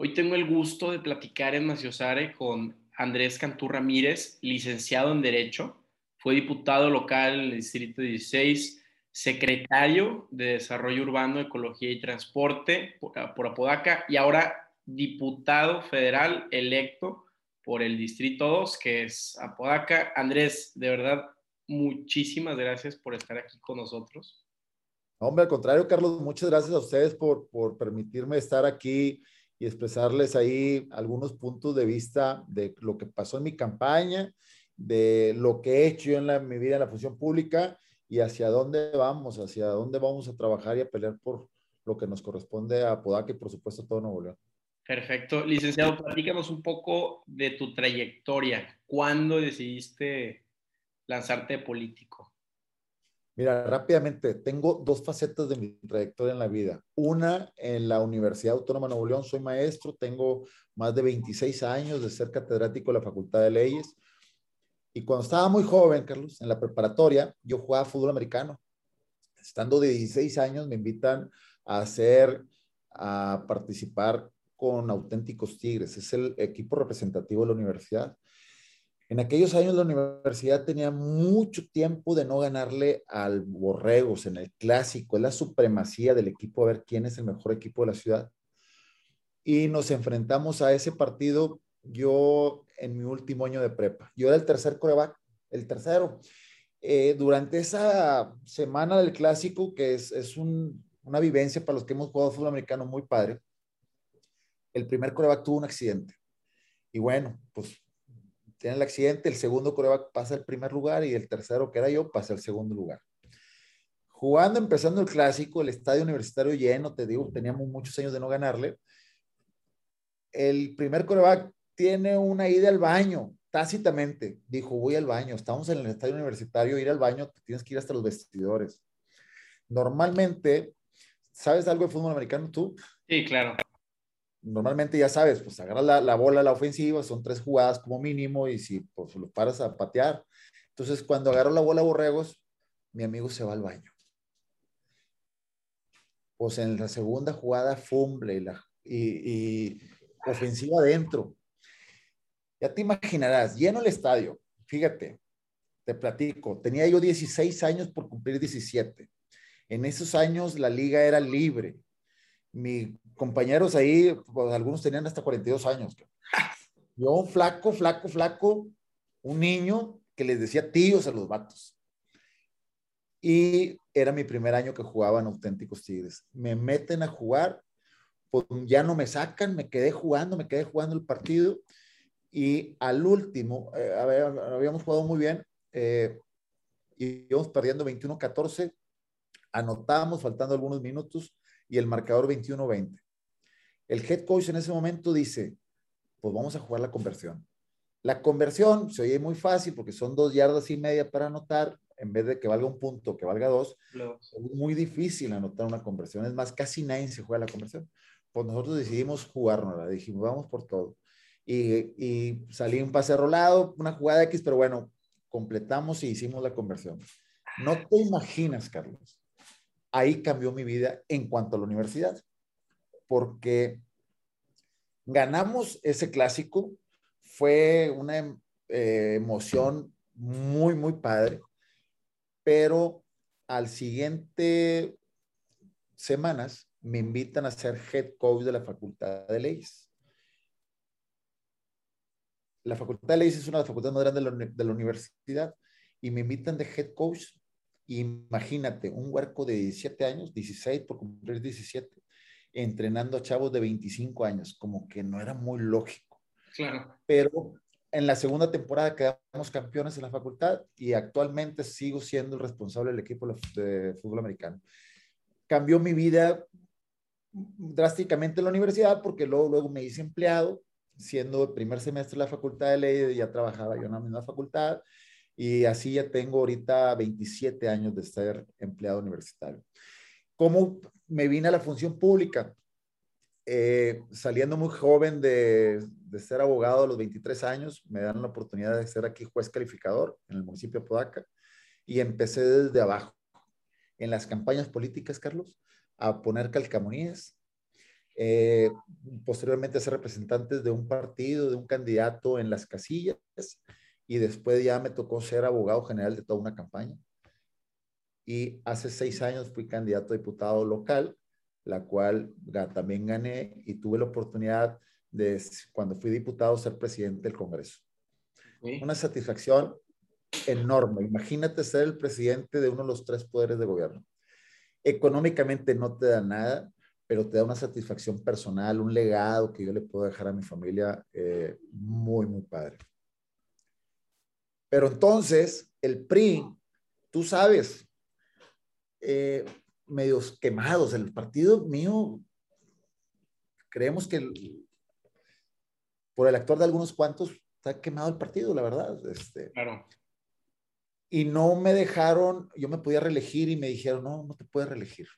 [0.00, 5.76] Hoy tengo el gusto de platicar en Maciosare con Andrés Cantú Ramírez, licenciado en Derecho,
[6.18, 8.80] fue diputado local en el Distrito 16,
[9.10, 17.24] secretario de Desarrollo Urbano, Ecología y Transporte por, por Apodaca y ahora diputado federal electo
[17.64, 20.12] por el Distrito 2, que es Apodaca.
[20.14, 21.24] Andrés, de verdad,
[21.66, 24.46] muchísimas gracias por estar aquí con nosotros.
[25.20, 29.20] Hombre, al contrario, Carlos, muchas gracias a ustedes por, por permitirme estar aquí
[29.58, 34.32] y expresarles ahí algunos puntos de vista de lo que pasó en mi campaña,
[34.76, 38.20] de lo que he hecho yo en la, mi vida en la función pública y
[38.20, 41.48] hacia dónde vamos, hacia dónde vamos a trabajar y a pelear por
[41.84, 44.36] lo que nos corresponde a Podaca y por supuesto a todo Nuevo León.
[44.86, 45.44] Perfecto.
[45.44, 48.80] Licenciado, platícanos un poco de tu trayectoria.
[48.86, 50.46] ¿Cuándo decidiste
[51.06, 52.32] lanzarte de político?
[53.38, 56.82] Mira, rápidamente, tengo dos facetas de mi trayectoria en la vida.
[56.96, 62.02] Una, en la Universidad Autónoma de Nuevo León, soy maestro, tengo más de 26 años
[62.02, 63.94] de ser catedrático de la Facultad de Leyes.
[64.92, 68.60] Y cuando estaba muy joven, Carlos, en la preparatoria, yo jugaba fútbol americano.
[69.40, 71.30] Estando de 16 años, me invitan
[71.64, 72.44] a hacer,
[72.90, 75.96] a participar con Auténticos Tigres.
[75.96, 78.16] Es el equipo representativo de la universidad.
[79.10, 84.52] En aquellos años la universidad tenía mucho tiempo de no ganarle al Borregos en el
[84.52, 87.94] clásico, es la supremacía del equipo, a ver quién es el mejor equipo de la
[87.94, 88.30] ciudad.
[89.42, 94.12] Y nos enfrentamos a ese partido yo en mi último año de prepa.
[94.14, 95.18] Yo era el tercer coreback,
[95.50, 96.20] el tercero.
[96.82, 101.94] Eh, durante esa semana del clásico, que es, es un, una vivencia para los que
[101.94, 103.40] hemos jugado fútbol americano muy padre,
[104.74, 106.14] el primer coreback tuvo un accidente.
[106.92, 107.82] Y bueno, pues
[108.58, 111.88] tiene el accidente, el segundo coreback pasa al primer lugar y el tercero, que era
[111.88, 113.00] yo, pasa al segundo lugar.
[114.08, 118.28] Jugando, empezando el clásico, el estadio universitario lleno, te digo, teníamos muchos años de no
[118.28, 118.76] ganarle.
[120.32, 124.40] El primer coreback tiene una ida al baño, tácitamente.
[124.48, 127.78] Dijo, voy al baño, estamos en el estadio universitario, ir al baño, tienes que ir
[127.78, 128.82] hasta los vestidores.
[129.68, 130.74] Normalmente,
[131.30, 132.74] ¿sabes algo de fútbol americano tú?
[133.06, 133.56] Sí, claro
[134.52, 138.00] normalmente ya sabes, pues agarras la, la, bola a la ofensiva, son tres jugadas como
[138.00, 140.24] mínimo y si pues lo paras a patear.
[140.70, 142.42] Entonces, cuando agarro la bola a Borregos,
[142.92, 143.90] mi amigo se va al baño.
[146.36, 149.80] Pues en la segunda jugada, fumble y, la, y, y
[150.24, 151.34] ofensiva adentro.
[152.60, 154.40] Ya te imaginarás, lleno el estadio.
[154.66, 155.20] Fíjate,
[155.84, 159.08] te platico, tenía yo 16 años por cumplir 17.
[159.68, 161.76] En esos años la liga era libre
[162.52, 165.96] mis compañeros ahí, pues, algunos tenían hasta 42 años.
[166.96, 168.68] Yo, un flaco, flaco, flaco,
[169.22, 171.76] un niño que les decía tíos a los vatos.
[173.20, 176.24] Y era mi primer año que jugaban auténticos Tigres.
[176.32, 177.62] Me meten a jugar,
[178.30, 181.60] pues ya no me sacan, me quedé jugando, me quedé jugando el partido.
[182.30, 186.20] Y al último, eh, habíamos jugado muy bien, eh,
[186.96, 188.74] íbamos perdiendo 21-14,
[189.52, 191.34] anotamos, faltando algunos minutos,
[191.68, 192.98] y el marcador 21-20.
[193.88, 195.56] El head coach en ese momento dice,
[196.20, 197.46] pues vamos a jugar la conversión.
[198.02, 202.12] La conversión se oye muy fácil porque son dos yardas y media para anotar, en
[202.12, 203.76] vez de que valga un punto, que valga dos.
[203.92, 206.24] Es muy difícil anotar una conversión.
[206.24, 207.90] Es más, casi nadie se juega la conversión.
[208.32, 209.88] Pues nosotros decidimos jugárnosla.
[209.88, 210.96] Dijimos, vamos por todo.
[211.44, 214.92] Y, y salí un pase rolado, una jugada X, pero bueno,
[215.28, 217.00] completamos y hicimos la conversión.
[217.64, 219.17] No te imaginas, Carlos,
[219.92, 222.20] ahí cambió mi vida en cuanto a la universidad,
[223.06, 223.80] porque
[225.06, 226.72] ganamos ese clásico,
[227.22, 228.38] fue una
[228.68, 231.40] eh, emoción muy, muy padre,
[232.42, 233.04] pero
[233.46, 234.98] al siguiente
[235.96, 239.90] semanas me invitan a ser head coach de la Facultad de Leyes.
[242.64, 244.72] La Facultad de Leyes es una de las facultades más grandes de la, de la
[244.72, 245.54] universidad
[246.00, 247.24] y me invitan de head coach
[247.88, 251.90] Imagínate, un huerco de 17 años, 16 por cumplir 17,
[252.52, 256.20] entrenando a chavos de 25 años, como que no era muy lógico.
[256.54, 256.98] Claro.
[257.06, 257.54] Pero
[257.90, 262.90] en la segunda temporada quedamos campeones en la facultad y actualmente sigo siendo el responsable
[262.90, 264.60] del equipo de fútbol americano.
[265.46, 266.44] Cambió mi vida
[267.32, 270.62] drásticamente en la universidad porque luego, luego me hice empleado,
[270.94, 274.22] siendo el primer semestre de la facultad de ley, ya trabajaba yo en la misma
[274.24, 274.82] facultad
[275.38, 279.62] y así ya tengo ahorita 27 años de ser empleado universitario.
[280.34, 282.52] ¿Cómo me vine a la función pública?
[283.46, 285.80] Eh, saliendo muy joven de,
[286.10, 289.48] de, ser abogado a los 23 años, me dan la oportunidad de ser aquí juez
[289.48, 291.24] calificador en el municipio de Podaca
[291.86, 293.14] y empecé desde abajo
[293.96, 295.56] en las campañas políticas, Carlos,
[295.98, 297.38] a poner calcamonías,
[298.16, 298.72] eh,
[299.24, 303.16] posteriormente ser representantes de un partido, de un candidato en las casillas,
[304.08, 306.96] y después ya me tocó ser abogado general de toda una campaña.
[308.24, 311.16] Y hace seis años fui candidato a diputado local,
[311.64, 312.34] la cual
[312.74, 314.78] también gané y tuve la oportunidad
[315.10, 315.40] de,
[315.72, 317.78] cuando fui diputado, ser presidente del Congreso.
[318.82, 319.76] Una satisfacción
[320.46, 321.04] enorme.
[321.04, 324.04] Imagínate ser el presidente de uno de los tres poderes de gobierno.
[324.82, 326.72] Económicamente no te da nada,
[327.06, 330.42] pero te da una satisfacción personal, un legado que yo le puedo dejar a mi
[330.42, 332.78] familia eh, muy, muy padre.
[334.68, 336.44] Pero entonces, el PRI,
[337.10, 337.88] tú sabes,
[339.00, 339.44] eh,
[339.86, 342.20] medios quemados, el partido mío,
[343.70, 344.20] creemos que
[346.14, 348.98] por el actor de algunos cuantos está quemado el partido, la verdad.
[349.10, 349.86] Este, claro.
[351.10, 354.68] Y no me dejaron, yo me podía reelegir y me dijeron, no, no te puedes
[354.68, 355.08] reelegir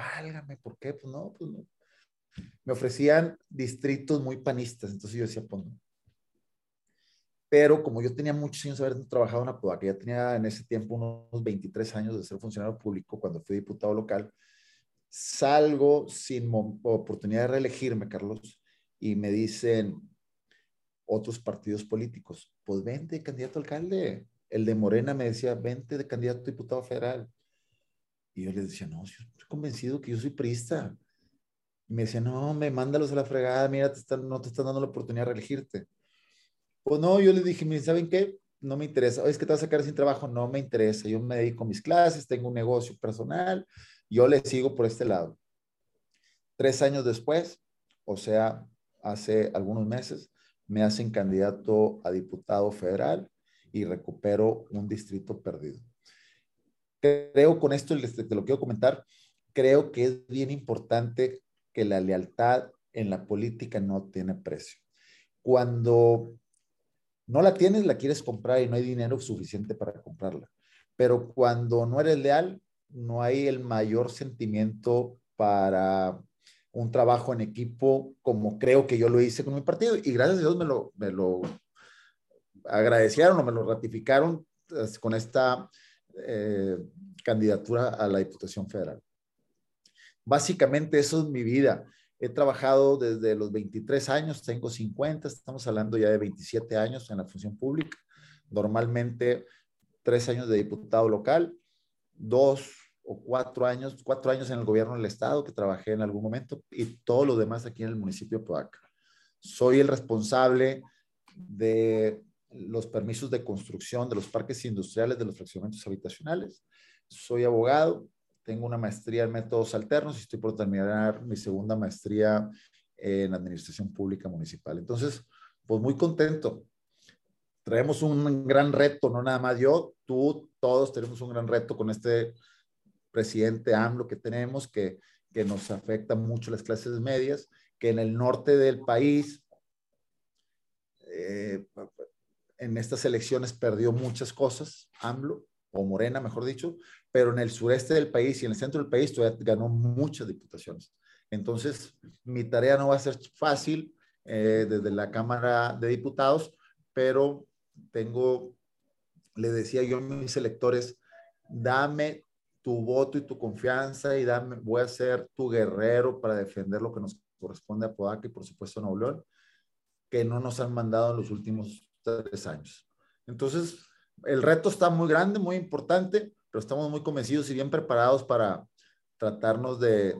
[0.00, 0.94] válgame, ¿por qué?
[0.94, 1.66] Pues no, pues no.
[2.64, 5.72] Me ofrecían distritos muy panistas, entonces yo decía, pues no.
[7.50, 10.62] Pero como yo tenía muchos años de haber trabajado en Apodaca, ya tenía en ese
[10.64, 14.32] tiempo unos 23 años de ser funcionario público cuando fui diputado local,
[15.08, 18.62] salgo sin oportunidad de reelegirme, Carlos,
[19.00, 20.00] y me dicen
[21.06, 24.28] otros partidos políticos, pues vente candidato alcalde.
[24.48, 27.28] El de Morena me decía, vente de candidato a diputado federal.
[28.32, 30.96] Y yo les decía, no, yo estoy convencido que yo soy prista.
[31.88, 34.66] Y me decía, no, me mándalos a la fregada, mira, te están, no te están
[34.66, 35.88] dando la oportunidad de reelegirte.
[36.82, 38.38] Pues no, yo les dije, ¿saben qué?
[38.60, 39.26] No me interesa.
[39.28, 40.28] Es que te vas a sacar sin trabajo.
[40.28, 41.08] No me interesa.
[41.08, 43.66] Yo me dedico a mis clases, tengo un negocio personal.
[44.08, 45.38] Yo le sigo por este lado.
[46.56, 47.60] Tres años después,
[48.04, 48.66] o sea,
[49.02, 50.30] hace algunos meses,
[50.66, 53.30] me hacen candidato a diputado federal
[53.72, 55.80] y recupero un distrito perdido
[57.00, 59.04] creo con esto, te lo quiero comentar,
[59.52, 61.42] creo que es bien importante
[61.72, 64.80] que la lealtad en la política no tiene precio.
[65.42, 66.38] Cuando
[67.30, 70.50] no la tienes, la quieres comprar y no hay dinero suficiente para comprarla.
[70.96, 76.20] Pero cuando no eres leal, no hay el mayor sentimiento para
[76.72, 79.96] un trabajo en equipo como creo que yo lo hice con mi partido.
[79.96, 81.40] Y gracias a Dios me lo, me lo
[82.64, 85.70] agradecieron o me lo ratificaron pues, con esta
[86.26, 86.76] eh,
[87.24, 89.00] candidatura a la Diputación Federal.
[90.24, 91.86] Básicamente eso es mi vida.
[92.22, 97.16] He trabajado desde los 23 años, tengo 50, estamos hablando ya de 27 años en
[97.16, 97.96] la función pública.
[98.50, 99.46] Normalmente
[100.02, 101.56] tres años de diputado local,
[102.12, 102.72] dos
[103.04, 106.62] o cuatro años, cuatro años en el gobierno del estado que trabajé en algún momento
[106.70, 108.78] y todo lo demás aquí en el municipio de Podaca.
[109.38, 110.82] Soy el responsable
[111.34, 116.64] de los permisos de construcción de los parques industriales de los fraccionamientos habitacionales.
[117.08, 118.06] Soy abogado,
[118.42, 122.48] tengo una maestría en métodos alternos y estoy por terminar mi segunda maestría
[122.96, 124.78] en administración pública municipal.
[124.78, 125.24] Entonces,
[125.66, 126.64] pues muy contento.
[127.62, 131.90] Traemos un gran reto, no nada más yo, tú, todos tenemos un gran reto con
[131.90, 132.34] este
[133.10, 134.98] presidente AMLO que tenemos, que,
[135.32, 137.48] que nos afecta mucho las clases medias,
[137.78, 139.44] que en el norte del país
[141.06, 141.66] eh,
[142.58, 146.76] en estas elecciones perdió muchas cosas, AMLO, o Morena, mejor dicho,
[147.12, 150.28] pero en el sureste del país y en el centro del país todavía ganó muchas
[150.28, 150.92] diputaciones.
[151.30, 156.54] Entonces, mi tarea no va a ser fácil eh, desde la Cámara de Diputados,
[156.92, 157.46] pero
[157.92, 158.54] tengo,
[159.34, 160.98] le decía yo a mis electores,
[161.48, 162.26] dame
[162.62, 166.92] tu voto y tu confianza y dame, voy a ser tu guerrero para defender lo
[166.92, 169.24] que nos corresponde a Podaca y por supuesto a Nuevo
[170.10, 172.88] que no nos han mandado en los últimos tres años.
[173.26, 173.86] Entonces,
[174.24, 178.66] el reto está muy grande, muy importante, pero estamos muy convencidos y bien preparados para
[179.18, 180.14] tratarnos de,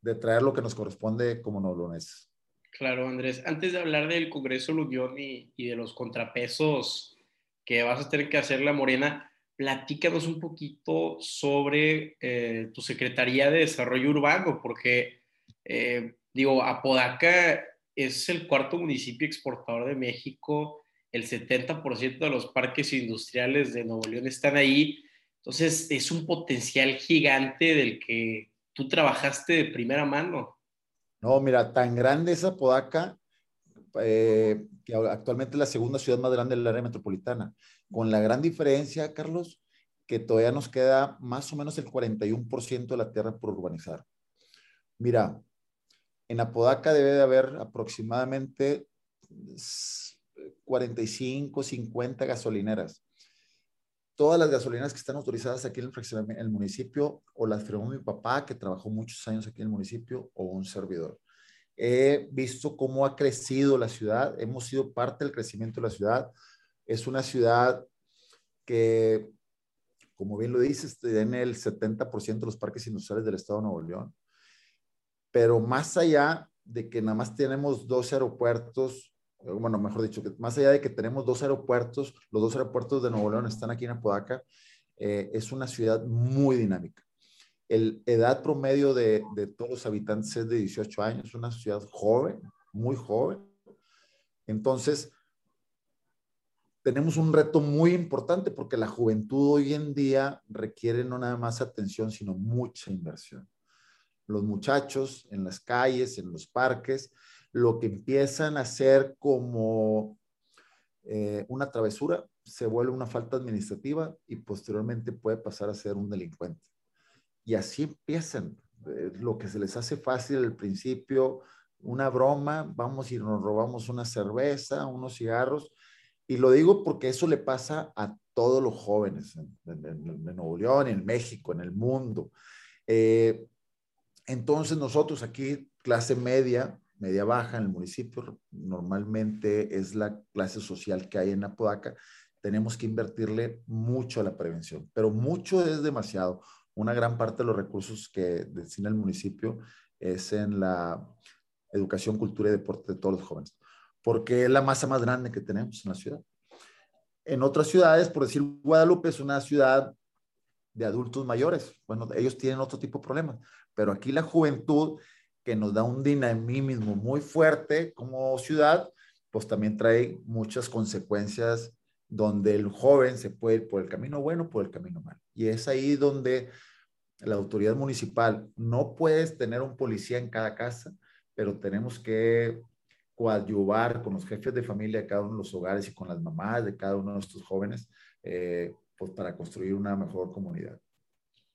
[0.00, 2.30] de traer lo que nos corresponde como noblones.
[2.70, 3.42] Claro, Andrés.
[3.46, 7.16] Antes de hablar del Congreso Lugión y, y, de los contrapesos
[7.64, 13.50] que vas a tener que hacer la Morena, platícanos un poquito sobre eh, tu Secretaría
[13.50, 15.20] de Desarrollo Urbano, porque,
[15.64, 17.62] eh, digo, Apodaca
[17.94, 24.08] es el cuarto municipio exportador de México el 70% de los parques industriales de Nuevo
[24.08, 25.04] León están ahí.
[25.44, 30.56] Entonces, es un potencial gigante del que tú trabajaste de primera mano.
[31.20, 33.18] No, mira, tan grande esa Podaca,
[34.00, 37.52] eh, que actualmente es la segunda ciudad más grande del área metropolitana,
[37.90, 39.60] con la gran diferencia, Carlos,
[40.06, 44.04] que todavía nos queda más o menos el 41% de la tierra por urbanizar.
[44.98, 45.42] Mira,
[46.28, 48.86] en Apodaca debe de haber aproximadamente
[50.64, 53.02] 45, 50 gasolineras.
[54.14, 57.98] Todas las gasolineras que están autorizadas aquí en el, el municipio, o las firmó mi
[57.98, 61.18] papá, que trabajó muchos años aquí en el municipio, o un servidor.
[61.76, 66.30] He visto cómo ha crecido la ciudad, hemos sido parte del crecimiento de la ciudad.
[66.86, 67.84] Es una ciudad
[68.64, 69.28] que,
[70.14, 73.82] como bien lo dices, tiene el 70% de los parques industriales del estado de Nuevo
[73.82, 74.14] León.
[75.30, 79.11] Pero más allá de que nada más tenemos dos aeropuertos,
[79.44, 83.10] bueno, mejor dicho, que más allá de que tenemos dos aeropuertos, los dos aeropuertos de
[83.10, 84.42] Nuevo León están aquí en Apodaca,
[84.96, 87.02] eh, es una ciudad muy dinámica.
[87.68, 92.40] El edad promedio de, de, todos los habitantes es de 18 años, una ciudad joven,
[92.72, 93.38] muy joven.
[94.46, 95.12] Entonces,
[96.82, 101.60] tenemos un reto muy importante porque la juventud hoy en día requiere no nada más
[101.60, 103.48] atención, sino mucha inversión.
[104.26, 107.12] Los muchachos en las calles, en los parques,
[107.52, 110.18] lo que empiezan a hacer como
[111.04, 116.10] eh, una travesura se vuelve una falta administrativa y posteriormente puede pasar a ser un
[116.10, 116.60] delincuente.
[117.44, 118.56] Y así empiezan.
[118.86, 121.42] Eh, lo que se les hace fácil al principio,
[121.80, 125.72] una broma, vamos y nos robamos una cerveza, unos cigarros,
[126.26, 129.58] y lo digo porque eso le pasa a todos los jóvenes en,
[130.24, 132.30] Nuevo León, en México, en el mundo.
[132.86, 133.46] Eh,
[134.26, 141.08] entonces nosotros aquí, clase media, media baja en el municipio, normalmente es la clase social
[141.08, 141.94] que hay en Apodaca,
[142.40, 146.40] tenemos que invertirle mucho a la prevención, pero mucho es demasiado.
[146.74, 149.58] Una gran parte de los recursos que destina el municipio
[150.00, 151.06] es en la
[151.70, 153.56] educación, cultura y deporte de todos los jóvenes
[154.02, 156.20] porque es la masa más grande que tenemos en la ciudad.
[157.24, 159.94] En otras ciudades, por decir Guadalupe, es una ciudad
[160.74, 161.72] de adultos mayores.
[161.86, 163.38] Bueno, ellos tienen otro tipo de problemas,
[163.74, 164.98] pero aquí la juventud,
[165.44, 168.88] que nos da un dinamismo muy fuerte como ciudad,
[169.30, 171.72] pues también trae muchas consecuencias
[172.08, 175.20] donde el joven se puede ir por el camino bueno o por el camino malo.
[175.34, 176.50] Y es ahí donde
[177.20, 180.92] la autoridad municipal no puedes tener un policía en cada casa,
[181.34, 182.60] pero tenemos que
[183.14, 186.20] coadyuvar con los jefes de familia de cada uno de los hogares y con las
[186.20, 187.88] mamás de cada uno de estos jóvenes,
[188.22, 190.78] eh, pues para construir una mejor comunidad.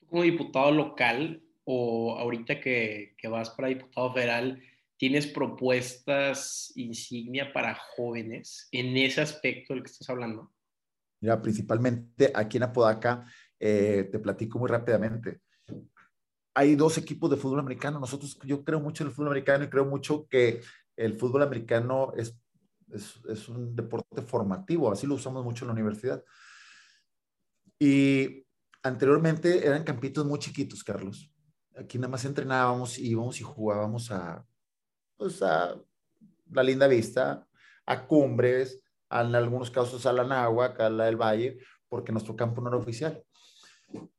[0.07, 4.63] Como diputado local o ahorita que, vas para diputado federal,
[4.95, 10.53] ¿tienes propuestas insignia para jóvenes en ese aspecto del que estás hablando?
[11.19, 13.25] Mira, principalmente aquí en Apodaca,
[13.59, 15.41] eh, te platico muy rápidamente.
[16.53, 17.99] Hay dos equipos de fútbol americano.
[17.99, 20.61] Nosotros, yo creo mucho en el fútbol americano y creo mucho que
[20.95, 22.39] el fútbol americano es,
[22.93, 26.23] es, un deporte formativo, así lo usamos mucho en la universidad.
[27.77, 28.45] Y
[28.83, 31.29] anteriormente eran campitos muy chiquitos, Carlos.
[31.77, 34.45] Aquí nada más entrenábamos, íbamos y jugábamos a,
[35.15, 35.75] pues a
[36.51, 37.47] la linda vista,
[37.85, 42.61] a cumbres, en algunos casos a la Náhuac, a la del Valle, porque nuestro campo
[42.61, 43.23] no era oficial.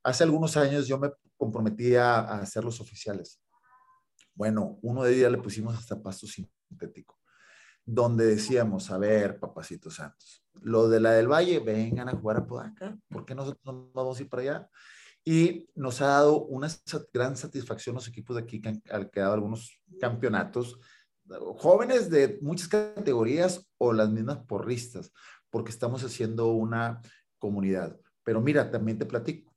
[0.03, 3.43] Hace algunos años yo me comprometí a, a hacer los oficiales.
[4.35, 7.19] Bueno, uno de ellos le pusimos hasta pasto sintético,
[7.85, 12.47] donde decíamos, a ver, papacitos santos, lo de la del Valle, vengan a jugar a
[12.47, 14.71] Podaca, ¿por qué nosotros no vamos a ir para allá?
[15.31, 16.69] Y nos ha dado una
[17.13, 20.81] gran satisfacción los equipos de aquí que han quedado algunos campeonatos,
[21.59, 25.13] jóvenes de muchas categorías o las mismas porristas,
[25.51, 27.03] porque estamos haciendo una
[27.39, 28.01] comunidad.
[28.25, 29.55] Pero mira, también te platico.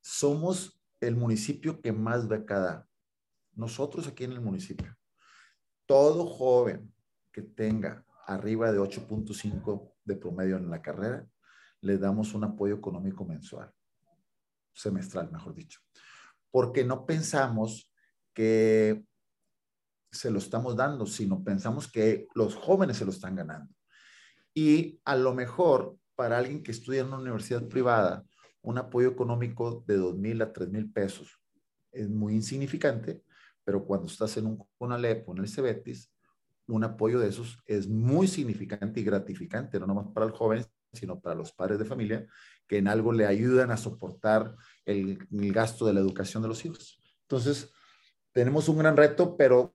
[0.00, 2.88] Somos el municipio que más becada
[3.54, 4.96] nosotros aquí en el municipio,
[5.86, 6.92] todo joven
[7.30, 11.24] que tenga arriba de 8.5 de promedio en la carrera,
[11.82, 13.72] le damos un apoyo económico mensual,
[14.78, 15.80] semestral, mejor dicho,
[16.50, 17.92] porque no pensamos
[18.32, 19.04] que
[20.10, 23.74] se lo estamos dando, sino pensamos que los jóvenes se lo están ganando.
[24.54, 28.24] Y a lo mejor para alguien que estudia en una universidad privada,
[28.62, 31.40] un apoyo económico de 2 mil a 3 mil pesos
[31.92, 33.22] es muy insignificante,
[33.64, 36.12] pero cuando estás en un CONALEP o en el CEBETIS,
[36.68, 41.20] un apoyo de esos es muy significante y gratificante, no nomás para el joven, sino
[41.20, 42.26] para los padres de familia,
[42.66, 44.54] que en algo le ayudan a soportar
[44.84, 47.00] el, gasto de la educación de los hijos.
[47.22, 47.72] Entonces,
[48.32, 49.74] tenemos un gran reto, pero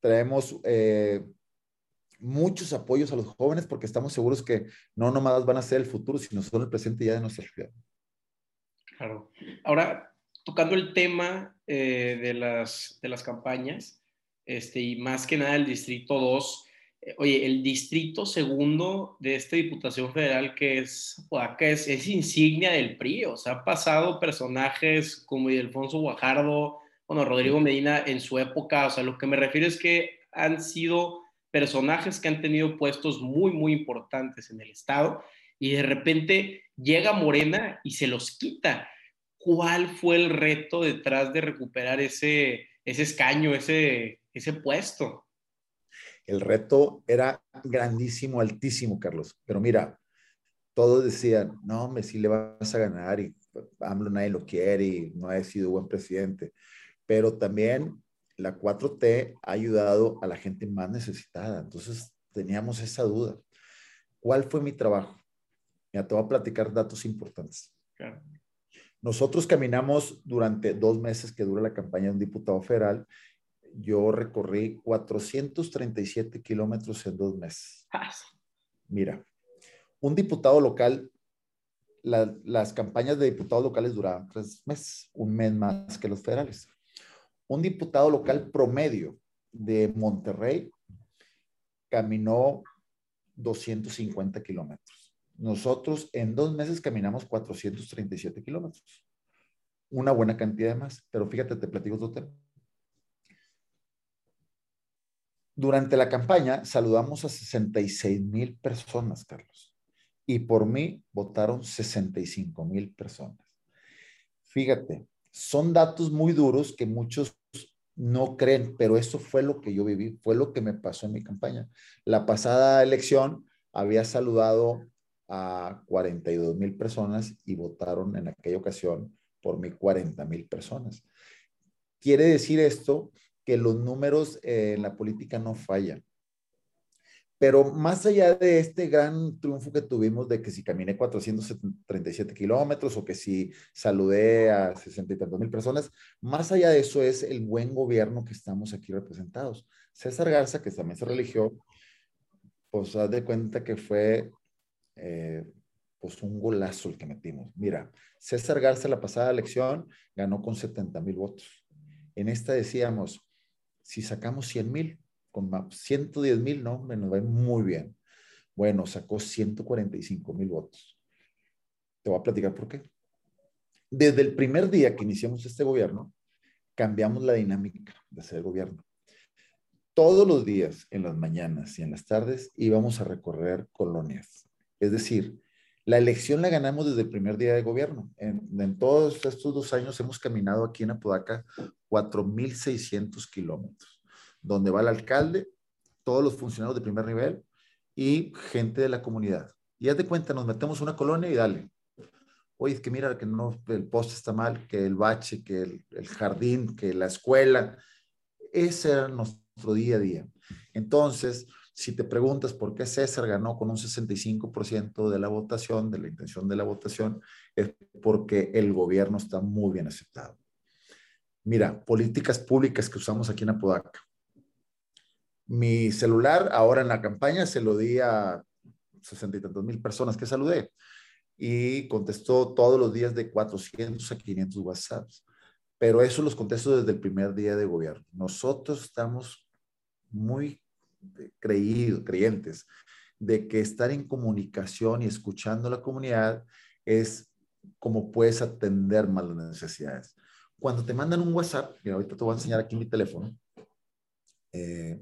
[0.00, 1.24] traemos eh,
[2.18, 5.86] muchos apoyos a los jóvenes porque estamos seguros que no nomás van a ser el
[5.86, 7.70] futuro, sino son el presente ya de nuestra ciudad.
[8.96, 9.30] Claro.
[9.64, 14.02] Ahora, tocando el tema eh, de, las, de las campañas,
[14.46, 16.65] este, y más que nada el Distrito 2, eh,
[17.18, 22.96] oye, el Distrito segundo de esta Diputación Federal que es Oaxaca es, es, insignia del
[22.96, 28.86] PRI, o sea, ha pasado personajes como Ildefonso Guajardo, bueno, Rodrigo Medina en su época,
[28.86, 33.20] o sea, lo que me refiero es que han sido personajes que han tenido puestos
[33.20, 35.22] muy, muy importantes en el Estado
[35.58, 38.88] y de repente llega Morena y se los quita.
[39.38, 45.25] ¿Cuál fue el reto detrás de recuperar ese, ese escaño, ese, ese puesto?
[46.26, 49.38] El reto era grandísimo, altísimo, Carlos.
[49.44, 49.98] Pero mira,
[50.74, 53.34] todos decían, no, me sí le vas a ganar y
[53.80, 56.52] AMLO nadie lo quiere y no ha sido buen presidente.
[57.06, 58.02] Pero también
[58.36, 61.60] la 4T ha ayudado a la gente más necesitada.
[61.60, 63.38] Entonces teníamos esa duda.
[64.20, 65.16] ¿Cuál fue mi trabajo?
[65.92, 67.72] Ya te voy a platicar datos importantes.
[69.00, 73.06] Nosotros caminamos durante dos meses que dura la campaña de un diputado federal.
[73.78, 77.86] Yo recorrí 437 kilómetros en dos meses.
[78.88, 79.24] Mira,
[80.00, 81.10] un diputado local,
[82.02, 86.68] las campañas de diputados locales duraban tres meses, un mes más que los federales.
[87.48, 89.18] Un diputado local promedio
[89.52, 90.70] de Monterrey
[91.88, 92.62] caminó
[93.34, 95.14] 250 kilómetros.
[95.36, 99.04] Nosotros en dos meses caminamos 437 kilómetros.
[99.90, 102.28] Una buena cantidad de más, pero fíjate, te platico otro tema.
[105.58, 109.74] Durante la campaña saludamos a 66 mil personas, Carlos,
[110.26, 113.38] y por mí votaron 65 mil personas.
[114.42, 117.38] Fíjate, son datos muy duros que muchos
[117.94, 121.12] no creen, pero eso fue lo que yo viví, fue lo que me pasó en
[121.12, 121.66] mi campaña.
[122.04, 124.86] La pasada elección había saludado
[125.26, 131.02] a 42 mil personas y votaron en aquella ocasión por mí 40 mil personas.
[131.98, 133.10] Quiere decir esto
[133.46, 136.04] que los números en la política no fallan.
[137.38, 142.96] Pero más allá de este gran triunfo que tuvimos de que si caminé 437 kilómetros
[142.96, 147.22] o que si saludé a 60 y tantos mil personas, más allá de eso es
[147.22, 149.66] el buen gobierno que estamos aquí representados.
[149.92, 151.52] César Garza, que también se religió,
[152.70, 154.30] pues haz de cuenta que fue
[154.96, 155.44] eh,
[156.00, 157.52] pues un golazo el que metimos.
[157.54, 161.66] Mira, César Garza la pasada elección ganó con 70 mil votos.
[162.14, 163.25] En esta decíamos,
[163.86, 164.98] si sacamos 100 mil,
[165.30, 167.96] con 110 mil, no, me nos va muy bien.
[168.56, 170.98] Bueno, sacó 145 mil votos.
[172.02, 172.82] Te voy a platicar por qué.
[173.88, 176.12] Desde el primer día que iniciamos este gobierno,
[176.74, 178.84] cambiamos la dinámica de hacer gobierno.
[179.94, 184.48] Todos los días, en las mañanas y en las tardes, íbamos a recorrer colonias.
[184.80, 185.40] Es decir,
[185.86, 188.10] la elección la ganamos desde el primer día de gobierno.
[188.18, 191.46] En, todos estos dos años hemos caminado aquí en Apodaca
[191.88, 193.96] 4.600 kilómetros
[194.46, 195.48] donde va el alcalde,
[196.04, 197.42] todos los funcionarios de primer nivel
[197.94, 199.50] y gente de la comunidad.
[199.78, 201.70] Y haz de cuenta, nos metemos una colonia y dale.
[202.56, 205.84] Oye, es que mira que no, el poste está mal, que el bache, que el,
[205.90, 207.76] el jardín, que la escuela.
[208.52, 210.28] Ese era nuestro día a día.
[210.72, 215.98] Entonces, si te preguntas por qué César ganó con un 65% de la votación, de
[215.98, 217.20] la intención de la votación,
[217.54, 220.38] es porque el gobierno está muy bien aceptado.
[221.44, 224.00] Mira, políticas públicas que usamos aquí en Apodaca.
[225.48, 228.42] Mi celular ahora en la campaña se lo di a
[229.02, 230.72] sesenta y tantos mil personas que saludé
[231.36, 235.26] y contestó todos los días de 400 a 500 WhatsApps.
[235.76, 238.06] Pero eso los contesto desde el primer día de gobierno.
[238.12, 239.46] Nosotros estamos
[240.10, 240.62] muy
[241.38, 242.66] creídos, creyentes
[243.18, 246.44] de que estar en comunicación y escuchando a la comunidad
[246.84, 247.32] es
[247.78, 250.14] como puedes atender más las necesidades.
[250.58, 253.36] Cuando te mandan un WhatsApp, y ahorita te voy a enseñar aquí mi teléfono,
[254.52, 254.98] eh,